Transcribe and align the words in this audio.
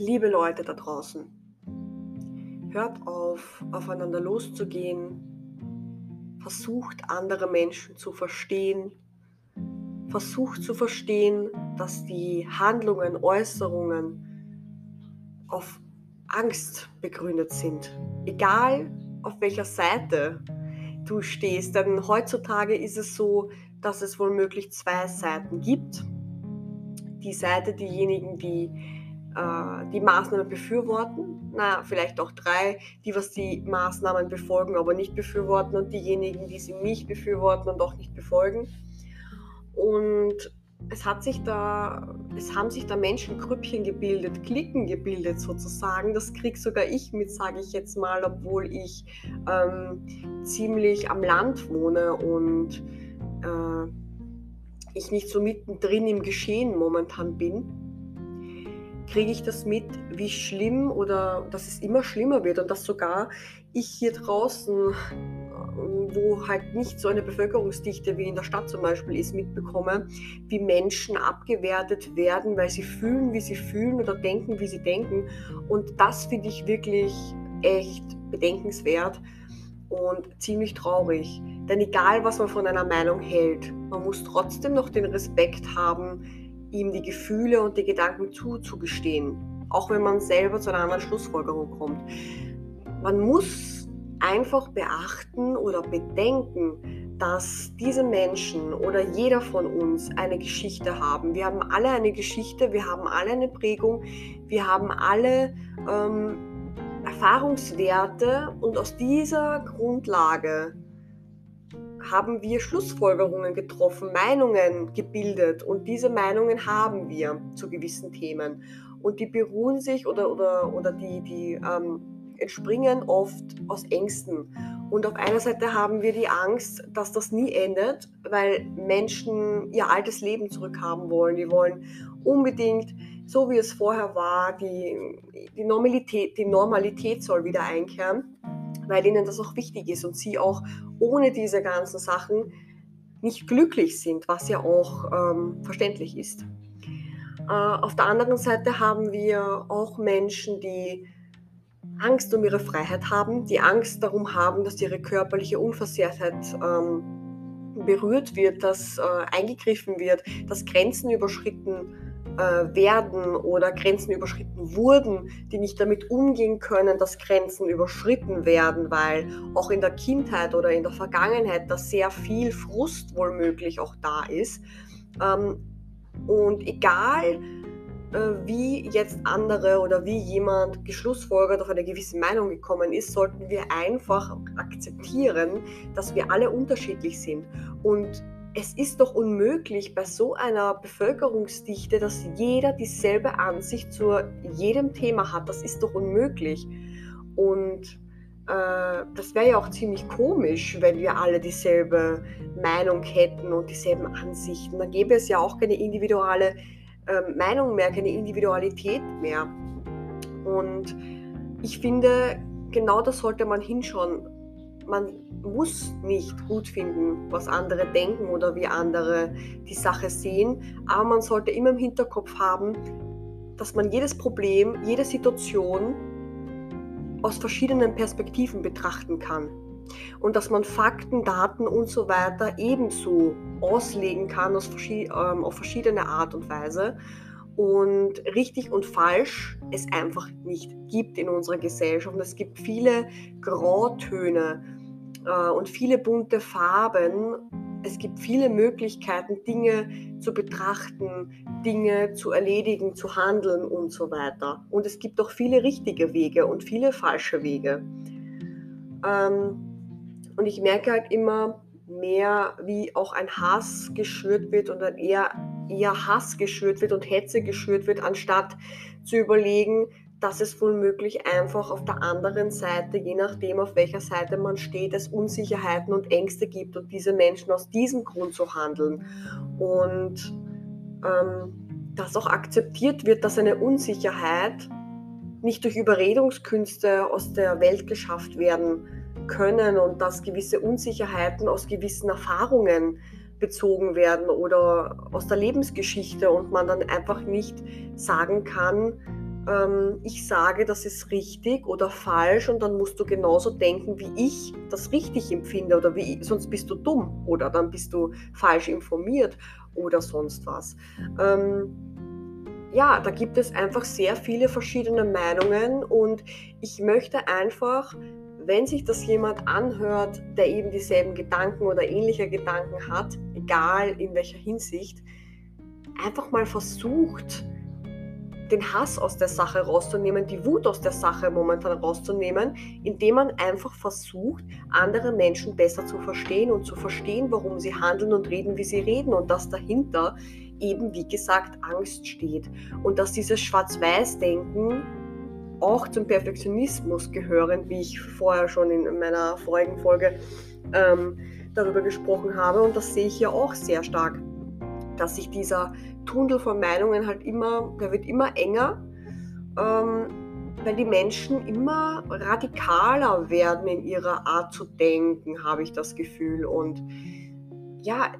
liebe 0.00 0.30
Leute 0.30 0.62
da 0.62 0.72
draußen, 0.72 1.26
hört 2.70 3.06
auf, 3.06 3.62
aufeinander 3.70 4.18
loszugehen, 4.18 6.38
versucht 6.40 7.02
andere 7.08 7.46
Menschen 7.46 7.96
zu 7.96 8.12
verstehen, 8.12 8.92
versucht 10.08 10.62
zu 10.62 10.72
verstehen, 10.72 11.50
dass 11.76 12.06
die 12.06 12.48
Handlungen, 12.48 13.22
Äußerungen 13.22 15.44
auf 15.48 15.78
Angst 16.28 16.88
begründet 17.02 17.52
sind. 17.52 17.94
Egal 18.24 18.90
auf 19.22 19.38
welcher 19.40 19.66
Seite 19.66 20.42
du 21.04 21.20
stehst, 21.20 21.74
denn 21.74 22.08
heutzutage 22.08 22.74
ist 22.74 22.96
es 22.96 23.16
so, 23.16 23.50
dass 23.82 24.00
es 24.00 24.18
wohl 24.18 24.30
möglich 24.30 24.72
zwei 24.72 25.06
Seiten 25.08 25.60
gibt. 25.60 26.02
Die 27.22 27.34
Seite, 27.34 27.74
diejenigen, 27.74 28.38
die 28.38 28.99
äh, 29.36 29.90
die 29.92 30.00
Maßnahmen 30.00 30.48
befürworten, 30.48 31.52
na, 31.54 31.82
vielleicht 31.84 32.18
auch 32.20 32.32
drei, 32.32 32.78
die 33.04 33.14
was 33.14 33.30
die 33.30 33.62
Maßnahmen 33.64 34.28
befolgen, 34.28 34.76
aber 34.76 34.94
nicht 34.94 35.14
befürworten 35.14 35.76
und 35.76 35.92
diejenigen, 35.92 36.48
die 36.48 36.58
sie 36.58 36.74
nicht 36.74 37.06
befürworten 37.06 37.68
und 37.68 37.80
auch 37.80 37.96
nicht 37.96 38.14
befolgen. 38.14 38.68
Und 39.74 40.34
es 40.88 41.04
hat 41.04 41.22
sich 41.22 41.42
da, 41.44 42.14
es 42.36 42.56
haben 42.56 42.70
sich 42.70 42.86
da 42.86 42.96
Menschengrüppchen 42.96 43.84
gebildet, 43.84 44.42
Klicken 44.42 44.86
gebildet 44.86 45.38
sozusagen. 45.38 46.14
Das 46.14 46.32
krieg 46.32 46.56
sogar 46.56 46.86
ich 46.86 47.12
mit, 47.12 47.30
sage 47.30 47.60
ich 47.60 47.72
jetzt 47.72 47.96
mal, 47.96 48.24
obwohl 48.24 48.66
ich 48.72 49.04
ähm, 49.48 50.42
ziemlich 50.42 51.10
am 51.10 51.22
Land 51.22 51.68
wohne 51.70 52.14
und 52.14 52.82
äh, 53.44 53.92
ich 54.94 55.12
nicht 55.12 55.28
so 55.28 55.40
mittendrin 55.40 56.08
im 56.08 56.22
Geschehen 56.22 56.76
momentan 56.76 57.36
bin 57.36 57.89
kriege 59.10 59.30
ich 59.30 59.42
das 59.42 59.64
mit, 59.64 59.84
wie 60.10 60.28
schlimm 60.28 60.90
oder 60.90 61.46
dass 61.50 61.66
es 61.66 61.80
immer 61.80 62.02
schlimmer 62.02 62.44
wird 62.44 62.58
und 62.58 62.70
dass 62.70 62.84
sogar 62.84 63.28
ich 63.72 63.86
hier 63.86 64.12
draußen, 64.12 64.94
wo 66.12 66.48
halt 66.48 66.74
nicht 66.74 66.98
so 66.98 67.08
eine 67.08 67.22
Bevölkerungsdichte 67.22 68.16
wie 68.16 68.28
in 68.28 68.34
der 68.34 68.42
Stadt 68.42 68.68
zum 68.68 68.82
Beispiel 68.82 69.18
ist, 69.18 69.34
mitbekomme, 69.34 70.06
wie 70.48 70.58
Menschen 70.58 71.16
abgewertet 71.16 72.14
werden, 72.16 72.56
weil 72.56 72.68
sie 72.68 72.82
fühlen, 72.82 73.32
wie 73.32 73.40
sie 73.40 73.54
fühlen 73.54 73.94
oder 74.00 74.14
denken, 74.14 74.58
wie 74.58 74.66
sie 74.66 74.82
denken. 74.82 75.28
Und 75.68 75.98
das 76.00 76.26
finde 76.26 76.48
ich 76.48 76.66
wirklich 76.66 77.12
echt 77.62 78.04
bedenkenswert 78.30 79.20
und 79.88 80.40
ziemlich 80.40 80.74
traurig. 80.74 81.40
Denn 81.68 81.80
egal, 81.80 82.24
was 82.24 82.38
man 82.38 82.48
von 82.48 82.66
einer 82.66 82.84
Meinung 82.84 83.20
hält, 83.20 83.72
man 83.90 84.02
muss 84.02 84.24
trotzdem 84.24 84.74
noch 84.74 84.88
den 84.88 85.04
Respekt 85.06 85.74
haben, 85.76 86.49
ihm 86.70 86.92
die 86.92 87.02
Gefühle 87.02 87.62
und 87.62 87.76
die 87.76 87.84
Gedanken 87.84 88.32
zuzugestehen, 88.32 89.66
auch 89.70 89.90
wenn 89.90 90.02
man 90.02 90.20
selber 90.20 90.60
zu 90.60 90.70
einer 90.70 90.80
anderen 90.84 91.00
Schlussfolgerung 91.00 91.70
kommt. 91.78 92.00
Man 93.02 93.20
muss 93.20 93.88
einfach 94.20 94.68
beachten 94.68 95.56
oder 95.56 95.82
bedenken, 95.82 97.16
dass 97.18 97.72
diese 97.76 98.02
Menschen 98.02 98.72
oder 98.72 99.00
jeder 99.10 99.40
von 99.40 99.66
uns 99.66 100.10
eine 100.16 100.38
Geschichte 100.38 100.98
haben. 100.98 101.34
Wir 101.34 101.44
haben 101.46 101.62
alle 101.62 101.90
eine 101.90 102.12
Geschichte, 102.12 102.72
wir 102.72 102.86
haben 102.86 103.06
alle 103.06 103.32
eine 103.32 103.48
Prägung, 103.48 104.02
wir 104.46 104.66
haben 104.66 104.90
alle 104.90 105.54
ähm, 105.88 106.74
Erfahrungswerte 107.04 108.54
und 108.60 108.78
aus 108.78 108.96
dieser 108.96 109.60
Grundlage 109.60 110.74
haben 112.08 112.42
wir 112.42 112.60
Schlussfolgerungen 112.60 113.54
getroffen, 113.54 114.10
Meinungen 114.12 114.92
gebildet 114.94 115.62
und 115.62 115.86
diese 115.86 116.08
Meinungen 116.08 116.66
haben 116.66 117.08
wir 117.08 117.40
zu 117.54 117.68
gewissen 117.68 118.12
Themen. 118.12 118.62
Und 119.02 119.20
die 119.20 119.26
beruhen 119.26 119.80
sich 119.80 120.06
oder, 120.06 120.30
oder, 120.30 120.72
oder 120.74 120.92
die, 120.92 121.20
die 121.22 121.52
ähm, 121.54 122.00
entspringen 122.38 123.02
oft 123.04 123.44
aus 123.68 123.84
Ängsten. 123.90 124.54
Und 124.90 125.06
auf 125.06 125.14
einer 125.14 125.40
Seite 125.40 125.72
haben 125.72 126.02
wir 126.02 126.12
die 126.12 126.28
Angst, 126.28 126.82
dass 126.92 127.12
das 127.12 127.32
nie 127.32 127.52
endet, 127.52 128.08
weil 128.28 128.64
Menschen 128.76 129.72
ihr 129.72 129.88
altes 129.90 130.20
Leben 130.20 130.50
zurückhaben 130.50 131.10
wollen. 131.10 131.36
Die 131.36 131.50
wollen 131.50 131.84
unbedingt, 132.24 132.94
so 133.26 133.48
wie 133.50 133.58
es 133.58 133.72
vorher 133.72 134.14
war, 134.14 134.56
die, 134.56 134.96
die, 135.56 135.64
Normalität, 135.64 136.36
die 136.36 136.46
Normalität 136.46 137.22
soll 137.22 137.44
wieder 137.44 137.62
einkehren 137.62 138.36
weil 138.88 139.06
ihnen 139.06 139.24
das 139.24 139.40
auch 139.40 139.56
wichtig 139.56 139.88
ist 139.88 140.04
und 140.04 140.16
sie 140.16 140.38
auch 140.38 140.62
ohne 140.98 141.32
diese 141.32 141.62
ganzen 141.62 141.98
Sachen 141.98 142.52
nicht 143.22 143.46
glücklich 143.46 144.00
sind, 144.00 144.26
was 144.28 144.48
ja 144.48 144.60
auch 144.60 145.10
ähm, 145.12 145.62
verständlich 145.62 146.16
ist. 146.16 146.44
Äh, 147.48 147.52
auf 147.52 147.94
der 147.96 148.06
anderen 148.06 148.36
Seite 148.36 148.80
haben 148.80 149.12
wir 149.12 149.66
auch 149.68 149.98
Menschen, 149.98 150.60
die 150.60 151.06
Angst 151.98 152.32
um 152.34 152.44
ihre 152.44 152.60
Freiheit 152.60 153.10
haben, 153.10 153.44
die 153.44 153.60
Angst 153.60 154.02
darum 154.02 154.34
haben, 154.34 154.64
dass 154.64 154.80
ihre 154.80 155.00
körperliche 155.00 155.58
Unversehrtheit 155.58 156.54
ähm, 156.54 157.02
berührt 157.84 158.36
wird, 158.36 158.62
dass 158.62 158.98
äh, 158.98 159.02
eingegriffen 159.32 159.98
wird, 159.98 160.22
dass 160.46 160.64
Grenzen 160.64 161.10
überschritten 161.10 161.74
werden 161.74 162.09
äh, 162.36 162.74
werden 162.74 163.36
oder 163.36 163.72
Grenzen 163.72 164.12
überschritten 164.12 164.76
wurden, 164.76 165.30
die 165.52 165.58
nicht 165.58 165.80
damit 165.80 166.10
umgehen 166.10 166.58
können, 166.58 166.98
dass 166.98 167.18
Grenzen 167.18 167.68
überschritten 167.68 168.44
werden, 168.44 168.90
weil 168.90 169.26
auch 169.54 169.70
in 169.70 169.80
der 169.80 169.90
Kindheit 169.90 170.54
oder 170.54 170.70
in 170.70 170.82
der 170.82 170.92
Vergangenheit 170.92 171.70
da 171.70 171.76
sehr 171.76 172.10
viel 172.10 172.52
Frust 172.52 173.14
wohl 173.16 173.32
möglich 173.32 173.80
auch 173.80 173.94
da 174.00 174.24
ist. 174.28 174.62
Ähm, 175.20 175.64
und 176.26 176.66
egal, 176.66 177.40
äh, 178.12 178.34
wie 178.44 178.88
jetzt 178.90 179.18
andere 179.24 179.78
oder 179.78 180.04
wie 180.04 180.18
jemand 180.18 180.84
geschlussfolgert 180.84 181.62
auf 181.62 181.70
eine 181.70 181.84
gewisse 181.84 182.18
Meinung 182.18 182.48
gekommen 182.48 182.92
ist, 182.92 183.12
sollten 183.12 183.48
wir 183.48 183.62
einfach 183.70 184.36
akzeptieren, 184.56 185.62
dass 185.94 186.14
wir 186.14 186.30
alle 186.30 186.50
unterschiedlich 186.50 187.20
sind. 187.20 187.44
Und 187.84 188.24
es 188.54 188.74
ist 188.74 189.00
doch 189.00 189.14
unmöglich 189.14 189.94
bei 189.94 190.04
so 190.04 190.34
einer 190.34 190.74
Bevölkerungsdichte, 190.74 192.00
dass 192.00 192.26
jeder 192.36 192.72
dieselbe 192.72 193.38
Ansicht 193.38 193.92
zu 193.92 194.18
jedem 194.52 194.92
Thema 194.92 195.32
hat. 195.32 195.48
Das 195.48 195.62
ist 195.62 195.82
doch 195.82 195.94
unmöglich. 195.94 196.66
Und 197.36 198.00
äh, 198.48 199.04
das 199.14 199.34
wäre 199.34 199.50
ja 199.50 199.58
auch 199.58 199.70
ziemlich 199.70 200.06
komisch, 200.08 200.76
wenn 200.80 200.98
wir 200.98 201.16
alle 201.16 201.38
dieselbe 201.38 202.24
Meinung 202.60 203.02
hätten 203.02 203.52
und 203.52 203.70
dieselben 203.70 204.06
Ansichten. 204.06 204.78
Dann 204.78 204.90
gäbe 204.90 205.14
es 205.14 205.28
ja 205.28 205.38
auch 205.38 205.58
keine 205.58 205.74
individuelle 205.74 206.56
äh, 207.06 207.30
Meinung 207.36 207.76
mehr, 207.76 207.92
keine 207.92 208.08
Individualität 208.08 209.02
mehr. 209.20 209.46
Und 210.44 210.96
ich 211.62 211.78
finde, 211.78 212.40
genau 212.72 213.00
das 213.00 213.18
sollte 213.18 213.44
man 213.44 213.60
hinschauen 213.60 214.26
man 214.90 215.12
muss 215.42 215.94
nicht 216.02 216.36
gut 216.48 216.68
finden, 216.68 217.30
was 217.30 217.48
andere 217.48 217.86
denken 217.92 218.28
oder 218.28 218.54
wie 218.54 218.66
andere 218.66 219.32
die 219.68 219.74
Sache 219.74 220.10
sehen, 220.10 220.82
aber 220.86 221.04
man 221.04 221.22
sollte 221.22 221.50
immer 221.50 221.70
im 221.70 221.78
Hinterkopf 221.78 222.38
haben, 222.38 222.74
dass 223.56 223.74
man 223.74 223.90
jedes 223.90 224.16
Problem, 224.16 224.76
jede 224.84 225.04
Situation 225.04 225.94
aus 227.22 227.38
verschiedenen 227.38 227.94
Perspektiven 227.94 228.62
betrachten 228.62 229.18
kann 229.18 229.48
und 230.20 230.36
dass 230.36 230.50
man 230.50 230.64
Fakten, 230.64 231.24
Daten 231.24 231.66
und 231.66 231.88
so 231.88 232.08
weiter 232.08 232.54
ebenso 232.58 233.34
auslegen 233.60 234.28
kann 234.28 234.54
ähm, 234.54 235.44
auf 235.44 235.54
verschiedene 235.54 236.06
Art 236.06 236.34
und 236.34 236.48
Weise 236.48 236.96
und 237.56 238.22
richtig 238.34 238.72
und 238.72 238.86
falsch 238.86 239.58
es 239.70 239.86
einfach 239.92 240.28
nicht 240.44 240.72
gibt 240.88 241.18
in 241.18 241.28
unserer 241.28 241.58
Gesellschaft. 241.58 242.16
Es 242.18 242.34
gibt 242.34 242.58
viele 242.58 243.08
Grautöne 243.40 244.79
und 245.56 245.68
viele 245.68 245.98
bunte 245.98 246.40
Farben. 246.40 247.36
Es 247.82 247.98
gibt 247.98 248.18
viele 248.18 248.48
Möglichkeiten, 248.50 249.42
Dinge 249.44 249.88
zu 250.20 250.34
betrachten, 250.34 251.30
Dinge 251.64 252.12
zu 252.12 252.30
erledigen, 252.32 252.94
zu 252.94 253.16
handeln 253.16 253.64
und 253.64 253.90
so 253.90 254.10
weiter. 254.10 254.64
Und 254.70 254.86
es 254.86 254.98
gibt 254.98 255.20
auch 255.20 255.30
viele 255.30 255.62
richtige 255.62 256.12
Wege 256.12 256.46
und 256.46 256.64
viele 256.64 256.92
falsche 256.92 257.42
Wege. 257.42 257.82
Ähm, 259.06 259.70
und 260.36 260.46
ich 260.46 260.60
merke 260.60 260.92
halt 260.92 261.10
immer 261.10 261.62
mehr, 261.86 262.56
wie 262.64 262.94
auch 262.94 263.12
ein 263.12 263.28
Hass 263.28 263.90
geschürt 263.94 264.52
wird 264.52 264.70
und 264.70 264.80
eher, 264.98 265.30
eher 265.68 266.06
Hass 266.06 266.38
geschürt 266.38 266.80
wird 266.80 266.92
und 266.92 267.08
Hetze 267.08 267.42
geschürt 267.42 267.86
wird, 267.86 268.02
anstatt 268.02 268.56
zu 269.04 269.16
überlegen, 269.16 269.86
dass 270.20 270.40
es 270.42 270.60
womöglich 270.60 271.26
einfach 271.26 271.70
auf 271.70 271.84
der 271.84 272.02
anderen 272.02 272.50
Seite, 272.50 272.98
je 272.98 273.14
nachdem 273.14 273.58
auf 273.58 273.74
welcher 273.74 274.00
Seite 274.00 274.36
man 274.36 274.58
steht, 274.58 274.92
es 274.92 275.08
Unsicherheiten 275.08 275.94
und 275.94 276.12
Ängste 276.12 276.46
gibt 276.46 276.76
und 276.76 276.92
diese 276.92 277.14
Menschen 277.14 277.50
aus 277.50 277.70
diesem 277.70 278.04
Grund 278.04 278.34
so 278.34 278.54
handeln. 278.54 279.06
Und 279.58 280.34
ähm, 281.04 281.92
dass 281.94 282.16
auch 282.16 282.26
akzeptiert 282.26 283.06
wird, 283.06 283.24
dass 283.24 283.38
eine 283.38 283.56
Unsicherheit 283.56 284.68
nicht 285.42 285.64
durch 285.64 285.76
Überredungskünste 285.76 287.10
aus 287.10 287.32
der 287.32 287.60
Welt 287.60 287.86
geschafft 287.86 288.36
werden 288.36 288.86
können 289.26 289.78
und 289.78 290.00
dass 290.02 290.22
gewisse 290.22 290.60
Unsicherheiten 290.60 291.48
aus 291.48 291.66
gewissen 291.66 292.10
Erfahrungen 292.10 292.98
bezogen 293.38 293.94
werden 293.94 294.28
oder 294.28 295.08
aus 295.12 295.26
der 295.26 295.38
Lebensgeschichte 295.38 296.30
und 296.30 296.50
man 296.50 296.66
dann 296.66 296.82
einfach 296.82 297.22
nicht 297.22 297.56
sagen 297.94 298.44
kann, 298.44 299.00
ähm, 299.48 300.00
ich 300.02 300.26
sage, 300.26 300.64
das 300.64 300.84
ist 300.84 301.10
richtig 301.10 301.66
oder 301.66 301.90
falsch 301.90 302.48
und 302.48 302.62
dann 302.62 302.76
musst 302.76 302.98
du 303.00 303.04
genauso 303.04 303.50
denken, 303.50 303.98
wie 303.98 304.12
ich 304.16 304.52
das 304.70 304.92
richtig 304.92 305.32
empfinde 305.32 305.76
oder 305.76 305.94
wie 305.94 306.22
sonst 306.22 306.48
bist 306.48 306.68
du 306.70 306.74
dumm 306.74 307.24
oder 307.26 307.50
dann 307.50 307.70
bist 307.70 307.92
du 307.92 308.12
falsch 308.32 308.68
informiert 308.68 309.36
oder 309.74 310.00
sonst 310.00 310.46
was. 310.46 310.76
Ähm, 311.18 311.90
ja, 312.72 313.00
da 313.00 313.10
gibt 313.10 313.36
es 313.36 313.52
einfach 313.54 313.84
sehr 313.84 314.14
viele 314.14 314.48
verschiedene 314.48 315.04
Meinungen 315.04 315.82
und 315.82 316.22
ich 316.60 316.80
möchte 316.80 317.26
einfach, 317.26 317.96
wenn 318.44 318.66
sich 318.66 318.84
das 318.84 319.04
jemand 319.06 319.48
anhört, 319.48 320.22
der 320.36 320.46
eben 320.46 320.70
dieselben 320.70 321.14
Gedanken 321.14 321.64
oder 321.64 321.82
ähnliche 321.82 322.28
Gedanken 322.28 322.88
hat, 322.88 323.18
egal 323.34 324.00
in 324.00 324.14
welcher 324.14 324.38
Hinsicht, 324.38 324.98
einfach 326.04 326.30
mal 326.30 326.46
versucht, 326.46 327.44
den 328.50 328.72
Hass 328.72 328.98
aus 328.98 329.16
der 329.16 329.28
Sache 329.28 329.60
rauszunehmen, 329.60 330.26
die 330.26 330.44
Wut 330.44 330.66
aus 330.66 330.80
der 330.80 330.92
Sache 330.92 331.30
momentan 331.30 331.78
rauszunehmen, 331.78 332.54
indem 332.84 333.16
man 333.16 333.30
einfach 333.38 333.74
versucht, 333.74 334.44
andere 334.70 335.12
Menschen 335.12 335.56
besser 335.56 335.86
zu 335.86 335.98
verstehen 335.98 336.50
und 336.50 336.64
zu 336.64 336.76
verstehen, 336.76 337.30
warum 337.30 337.60
sie 337.60 337.74
handeln 337.74 338.12
und 338.12 338.28
reden, 338.28 338.56
wie 338.56 338.64
sie 338.64 338.80
reden 338.80 339.12
und 339.14 339.30
dass 339.30 339.48
dahinter 339.48 340.16
eben, 340.60 340.92
wie 340.92 341.08
gesagt, 341.08 341.58
Angst 341.62 342.06
steht. 342.06 342.50
Und 342.82 342.98
dass 342.98 343.12
dieses 343.12 343.40
Schwarz-Weiß-Denken 343.40 344.82
auch 345.60 345.88
zum 345.88 346.06
Perfektionismus 346.06 347.10
gehören, 347.12 347.68
wie 347.68 347.80
ich 347.80 348.00
vorher 348.00 348.48
schon 348.48 348.70
in 348.70 348.98
meiner 348.98 349.36
vorigen 349.36 349.78
Folge 349.78 350.18
ähm, 350.72 351.18
darüber 351.54 351.80
gesprochen 351.82 352.34
habe. 352.34 352.62
Und 352.62 352.76
das 352.76 352.94
sehe 352.94 353.06
ich 353.06 353.16
hier 353.16 353.32
auch 353.32 353.54
sehr 353.54 353.82
stark, 353.82 354.18
dass 355.00 355.16
sich 355.16 355.30
dieser 355.30 355.72
Tunnel 356.04 356.38
von 356.38 356.60
Meinungen 356.60 357.06
halt 357.06 357.24
immer, 357.24 357.74
der 357.80 357.90
wird 357.90 358.06
immer 358.06 358.36
enger, 358.36 358.82
ähm, 359.58 360.06
weil 360.62 360.76
die 360.76 360.84
Menschen 360.84 361.46
immer 361.46 362.04
radikaler 362.08 363.30
werden 363.30 363.66
in 363.66 363.82
ihrer 363.82 364.26
Art 364.26 364.52
zu 364.52 364.64
denken, 364.64 365.42
habe 365.42 365.62
ich 365.62 365.72
das 365.72 365.94
Gefühl. 365.94 366.44
Und 366.44 366.82
ja, 367.82 368.12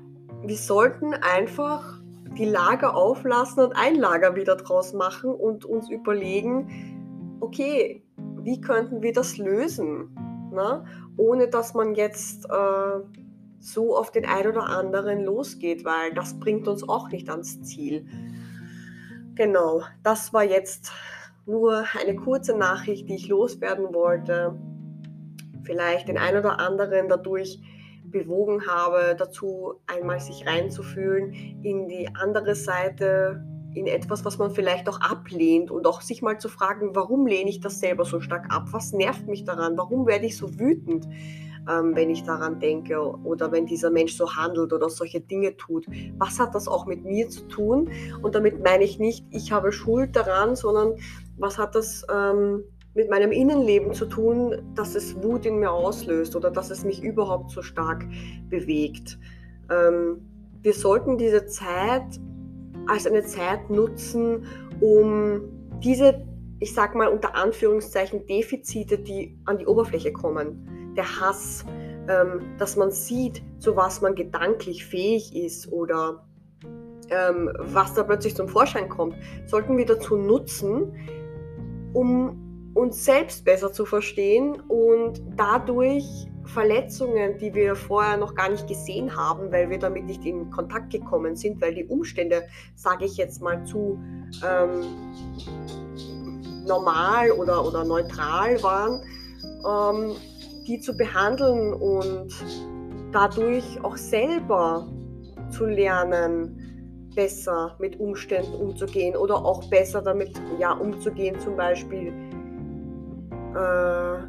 wir 0.43 0.57
sollten 0.57 1.13
einfach 1.13 2.01
die 2.39 2.47
Lager 2.47 2.97
auflassen 2.97 3.65
und 3.65 3.73
ein 3.75 3.97
Lager 3.97 4.37
wieder 4.37 4.57
draus 4.57 4.95
machen 4.95 5.31
und 5.31 5.65
uns 5.65 5.91
überlegen, 5.91 7.37
okay, 7.41 8.03
wie 8.43 8.61
könnten 8.61 9.03
wir 9.03 9.13
das 9.13 9.37
lösen? 9.37 10.17
Ne? 10.53 10.85
Ohne 11.17 11.49
dass 11.49 11.75
man 11.75 11.95
jetzt 11.95 12.47
äh, 12.47 13.20
so 13.61 13.97
auf 13.97 14.11
den 14.11 14.25
einen 14.25 14.49
oder 14.49 14.67
anderen 14.67 15.25
losgeht, 15.25 15.85
weil 15.85 16.13
das 16.15 16.41
bringt 16.41 16.67
uns 16.67 16.89
auch 16.89 17.11
nicht 17.11 17.29
ans 17.29 17.63
Ziel. 17.63 18.07
Genau, 19.35 19.83
das 20.03 20.33
war 20.33 20.45
jetzt 20.45 20.93
nur 21.47 21.85
eine 22.01 22.17
kurze 22.17 22.57
Nachricht, 22.57 23.09
die 23.09 23.15
ich 23.15 23.29
loswerden 23.29 23.95
wollte. 23.95 24.59
Vielleicht 25.63 26.09
den 26.09 26.19
einen 26.19 26.39
oder 26.39 26.59
anderen 26.59 27.09
dadurch 27.09 27.61
bewogen 28.05 28.67
habe, 28.67 29.15
dazu 29.17 29.75
einmal 29.87 30.21
sich 30.21 30.47
reinzufühlen 30.47 31.33
in 31.63 31.87
die 31.87 32.09
andere 32.15 32.55
Seite, 32.55 33.45
in 33.75 33.87
etwas, 33.87 34.25
was 34.25 34.39
man 34.39 34.51
vielleicht 34.51 34.89
auch 34.89 35.01
ablehnt 35.01 35.71
und 35.71 35.87
auch 35.87 36.01
sich 36.01 36.23
mal 36.23 36.39
zu 36.39 36.49
fragen, 36.49 36.95
warum 36.95 37.27
lehne 37.27 37.51
ich 37.51 37.61
das 37.61 37.79
selber 37.79 38.05
so 38.05 38.21
stark 38.21 38.53
ab? 38.53 38.65
Was 38.73 38.93
nervt 38.93 39.29
mich 39.29 39.45
daran? 39.45 39.79
Warum 39.79 40.07
werde 40.07 40.27
ich 40.27 40.37
so 40.37 40.59
wütend? 40.59 41.07
Ähm, 41.71 41.95
wenn 41.95 42.11
ich 42.11 42.25
daran 42.25 42.59
denke 42.59 43.01
oder 43.25 43.53
wenn 43.53 43.67
dieser 43.67 43.91
Mensch 43.91 44.17
so 44.17 44.35
handelt 44.35 44.73
oder 44.73 44.91
solche 44.91 45.21
Dinge 45.21 45.57
tut. 45.57 45.87
Was 46.19 46.39
hat 46.39 46.55
das 46.55 46.69
auch 46.69 46.87
mit 46.87 47.05
mir 47.05 47.29
zu 47.29 47.43
tun? 47.49 47.91
Und 48.23 48.35
damit 48.35 48.63
meine 48.63 48.85
ich 48.85 48.99
nicht, 48.99 49.25
ich 49.31 49.53
habe 49.53 49.73
Schuld 49.73 50.17
daran, 50.17 50.57
sondern 50.57 50.95
was 51.39 51.59
hat 51.59 51.75
das 51.75 52.05
ähm, 52.13 52.65
mit 52.95 53.09
meinem 53.09 53.31
Innenleben 53.31 53.93
zu 53.93 54.07
tun, 54.07 54.57
dass 54.75 54.95
es 54.95 55.23
Wut 55.23 55.47
in 55.47 55.59
mir 55.59 55.71
auslöst 55.71 56.35
oder 56.35 56.51
dass 56.51 56.71
es 56.71 56.85
mich 56.85 57.03
überhaupt 57.03 57.51
so 57.51 57.63
stark 57.63 58.05
bewegt. 58.49 59.19
Ähm, 59.71 60.21
wir 60.63 60.73
sollten 60.73 61.17
diese 61.17 61.47
Zeit 61.47 62.21
als 62.87 63.07
eine 63.07 63.23
Zeit 63.23 63.71
nutzen, 63.71 64.45
um 64.81 65.43
diese, 65.83 66.27
ich 66.59 66.75
sag 66.75 66.95
mal 66.95 67.09
unter 67.09 67.35
Anführungszeichen, 67.37 68.27
Defizite, 68.27 68.99
die 68.99 69.39
an 69.45 69.59
die 69.59 69.67
Oberfläche 69.67 70.13
kommen, 70.13 70.70
der 70.97 71.21
Hass, 71.21 71.65
ähm, 72.09 72.57
dass 72.59 72.77
man 72.77 72.91
sieht, 72.91 73.43
zu 73.59 73.77
was 73.77 74.01
man 74.01 74.15
gedanklich 74.15 74.85
fähig 74.85 75.35
ist 75.37 75.71
oder 75.73 76.25
ähm, 77.11 77.51
was 77.59 77.95
da 77.95 78.03
plötzlich 78.03 78.35
zum 78.37 78.49
Vorschein 78.49 78.89
kommt, 78.89 79.17
sollten 79.47 79.77
wir 79.77 79.87
dazu 79.87 80.17
nutzen, 80.17 80.93
um 81.93 82.73
uns 82.75 83.05
selbst 83.05 83.45
besser 83.45 83.73
zu 83.73 83.85
verstehen 83.85 84.61
und 84.69 85.21
dadurch 85.37 86.05
Verletzungen, 86.45 87.39
die 87.39 87.55
wir 87.55 87.77
vorher 87.77 88.17
noch 88.17 88.35
gar 88.35 88.49
nicht 88.49 88.67
gesehen 88.67 89.15
haben, 89.17 89.53
weil 89.53 89.71
wir 89.71 89.79
damit 89.79 90.05
nicht 90.05 90.25
in 90.25 90.51
Kontakt 90.51 90.91
gekommen 90.91 91.37
sind, 91.37 91.61
weil 91.61 91.75
die 91.75 91.85
Umstände, 91.85 92.45
sage 92.75 93.05
ich 93.05 93.17
jetzt 93.17 93.41
mal, 93.43 93.65
zu 93.65 93.99
ähm, 94.45 94.83
normal 96.67 97.31
oder, 97.33 97.65
oder 97.65 97.85
neutral 97.85 98.63
waren, 98.63 99.03
ähm, 99.67 100.17
die 100.71 100.79
zu 100.79 100.97
behandeln 100.97 101.75
und 101.75 102.33
dadurch 103.11 103.83
auch 103.83 103.97
selber 103.97 104.87
zu 105.51 105.67
lernen, 105.67 107.11
besser 107.17 107.77
mit 107.81 107.99
Umständen 107.99 108.55
umzugehen 108.55 109.17
oder 109.17 109.35
auch 109.35 109.69
besser 109.69 110.01
damit 110.01 110.41
ja, 110.61 110.73
umzugehen, 110.73 111.41
zum 111.41 111.57
Beispiel 111.57 112.13
äh, 113.53 114.23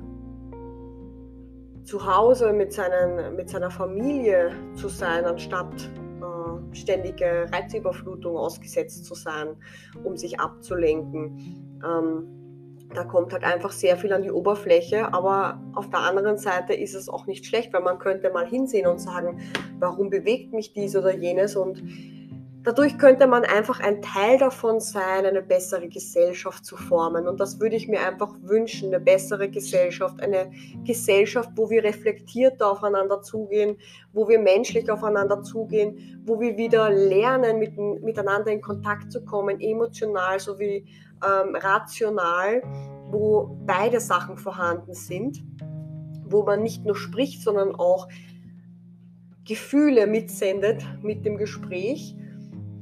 zu 1.84 2.04
Hause 2.04 2.54
mit, 2.54 2.74
seinen, 2.74 3.36
mit 3.36 3.48
seiner 3.48 3.70
Familie 3.70 4.52
zu 4.74 4.88
sein, 4.88 5.26
anstatt 5.26 5.76
äh, 5.76 6.76
ständige 6.76 7.46
Reizüberflutung 7.52 8.36
ausgesetzt 8.36 9.06
zu 9.06 9.14
sein, 9.14 9.50
um 10.04 10.18
sich 10.18 10.40
abzulenken. 10.40 11.80
Ähm, 11.86 12.41
da 12.94 13.04
kommt 13.04 13.34
halt 13.34 13.44
einfach 13.44 13.72
sehr 13.72 13.98
viel 13.98 14.14
an 14.14 14.22
die 14.22 14.32
Oberfläche, 14.32 15.14
aber 15.14 15.62
auf 15.74 15.90
der 15.90 16.00
anderen 16.00 16.38
Seite 16.38 16.74
ist 16.74 16.94
es 16.94 17.10
auch 17.10 17.26
nicht 17.26 17.46
schlecht, 17.46 17.74
weil 17.74 17.82
man 17.82 18.00
könnte 18.00 18.30
mal 18.30 18.46
hinsehen 18.46 18.88
und 18.88 19.00
sagen, 19.00 19.40
warum 19.80 20.10
bewegt 20.10 20.54
mich 20.54 20.74
dies 20.74 20.96
oder 20.96 21.14
jenes? 21.14 21.56
Und 21.56 21.84
dadurch 22.64 22.98
könnte 22.98 23.28
man 23.28 23.44
einfach 23.44 23.80
ein 23.80 24.02
Teil 24.02 24.38
davon 24.38 24.80
sein, 24.80 25.26
eine 25.26 25.42
bessere 25.42 25.88
Gesellschaft 25.88 26.66
zu 26.66 26.78
formen 26.78 27.28
und 27.28 27.40
das 27.40 27.60
würde 27.60 27.76
ich 27.76 27.88
mir 27.88 28.06
einfach 28.06 28.36
wünschen, 28.42 28.94
eine 28.94 29.04
bessere 29.04 29.50
Gesellschaft, 29.50 30.22
eine 30.22 30.52
Gesellschaft, 30.84 31.50
wo 31.56 31.70
wir 31.70 31.84
reflektiert 31.84 32.62
aufeinander 32.62 33.22
zugehen, 33.22 33.78
wo 34.14 34.28
wir 34.28 34.40
menschlich 34.40 34.90
aufeinander 34.92 35.42
zugehen, 35.44 36.22
wo 36.26 36.40
wir 36.40 36.58
wieder 36.58 36.90
lernen, 36.90 37.60
mit, 37.60 37.78
miteinander 37.78 38.52
in 38.52 38.62
Kontakt 38.62 39.12
zu 39.12 39.24
kommen, 39.26 39.60
emotional 39.60 40.40
sowie 40.40 40.86
ähm, 41.24 41.56
rational, 41.56 42.62
wo 43.10 43.58
beide 43.66 44.00
Sachen 44.00 44.38
vorhanden 44.38 44.94
sind, 44.94 45.44
wo 46.26 46.44
man 46.44 46.62
nicht 46.62 46.86
nur 46.86 46.96
spricht, 46.96 47.42
sondern 47.42 47.76
auch 47.76 48.08
Gefühle 49.46 50.08
mitsendet 50.08 50.84
mit 51.02 51.26
dem 51.26 51.38
Gespräch. 51.38 52.16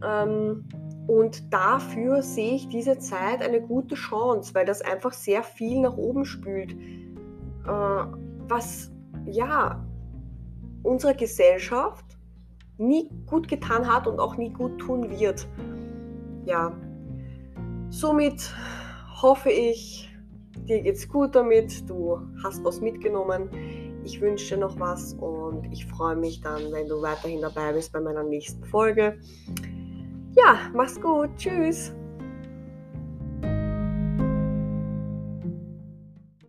Ähm, 0.03 0.65
und 1.07 1.51
dafür 1.53 2.21
sehe 2.21 2.55
ich 2.55 2.69
diese 2.69 2.99
Zeit 2.99 3.41
eine 3.41 3.61
gute 3.61 3.95
Chance, 3.95 4.53
weil 4.53 4.65
das 4.65 4.81
einfach 4.81 5.13
sehr 5.13 5.43
viel 5.43 5.81
nach 5.81 5.97
oben 5.97 6.25
spült, 6.25 6.71
äh, 6.71 8.03
was 8.47 8.91
ja 9.25 9.85
unserer 10.83 11.13
Gesellschaft 11.13 12.05
nie 12.77 13.09
gut 13.25 13.47
getan 13.47 13.91
hat 13.91 14.07
und 14.07 14.19
auch 14.19 14.37
nie 14.37 14.51
gut 14.51 14.79
tun 14.79 15.09
wird. 15.09 15.47
Ja, 16.45 16.73
Somit 17.91 18.53
hoffe 19.21 19.49
ich, 19.49 20.09
dir 20.67 20.81
geht's 20.81 21.07
gut 21.07 21.33
damit, 21.33 21.89
du 21.89 22.19
hast 22.43 22.63
was 22.63 22.81
mitgenommen. 22.81 23.49
Ich 24.03 24.21
wünsche 24.21 24.55
dir 24.55 24.61
noch 24.61 24.79
was 24.79 25.13
und 25.15 25.65
ich 25.71 25.85
freue 25.87 26.15
mich 26.15 26.39
dann, 26.41 26.71
wenn 26.71 26.87
du 26.87 27.01
weiterhin 27.01 27.41
dabei 27.41 27.73
bist 27.73 27.91
bei 27.91 27.99
meiner 27.99 28.23
nächsten 28.23 28.63
Folge. 28.63 29.19
Ja, 30.39 30.69
mach's 30.73 30.99
gut. 31.01 31.29
Tschüss. 31.37 31.93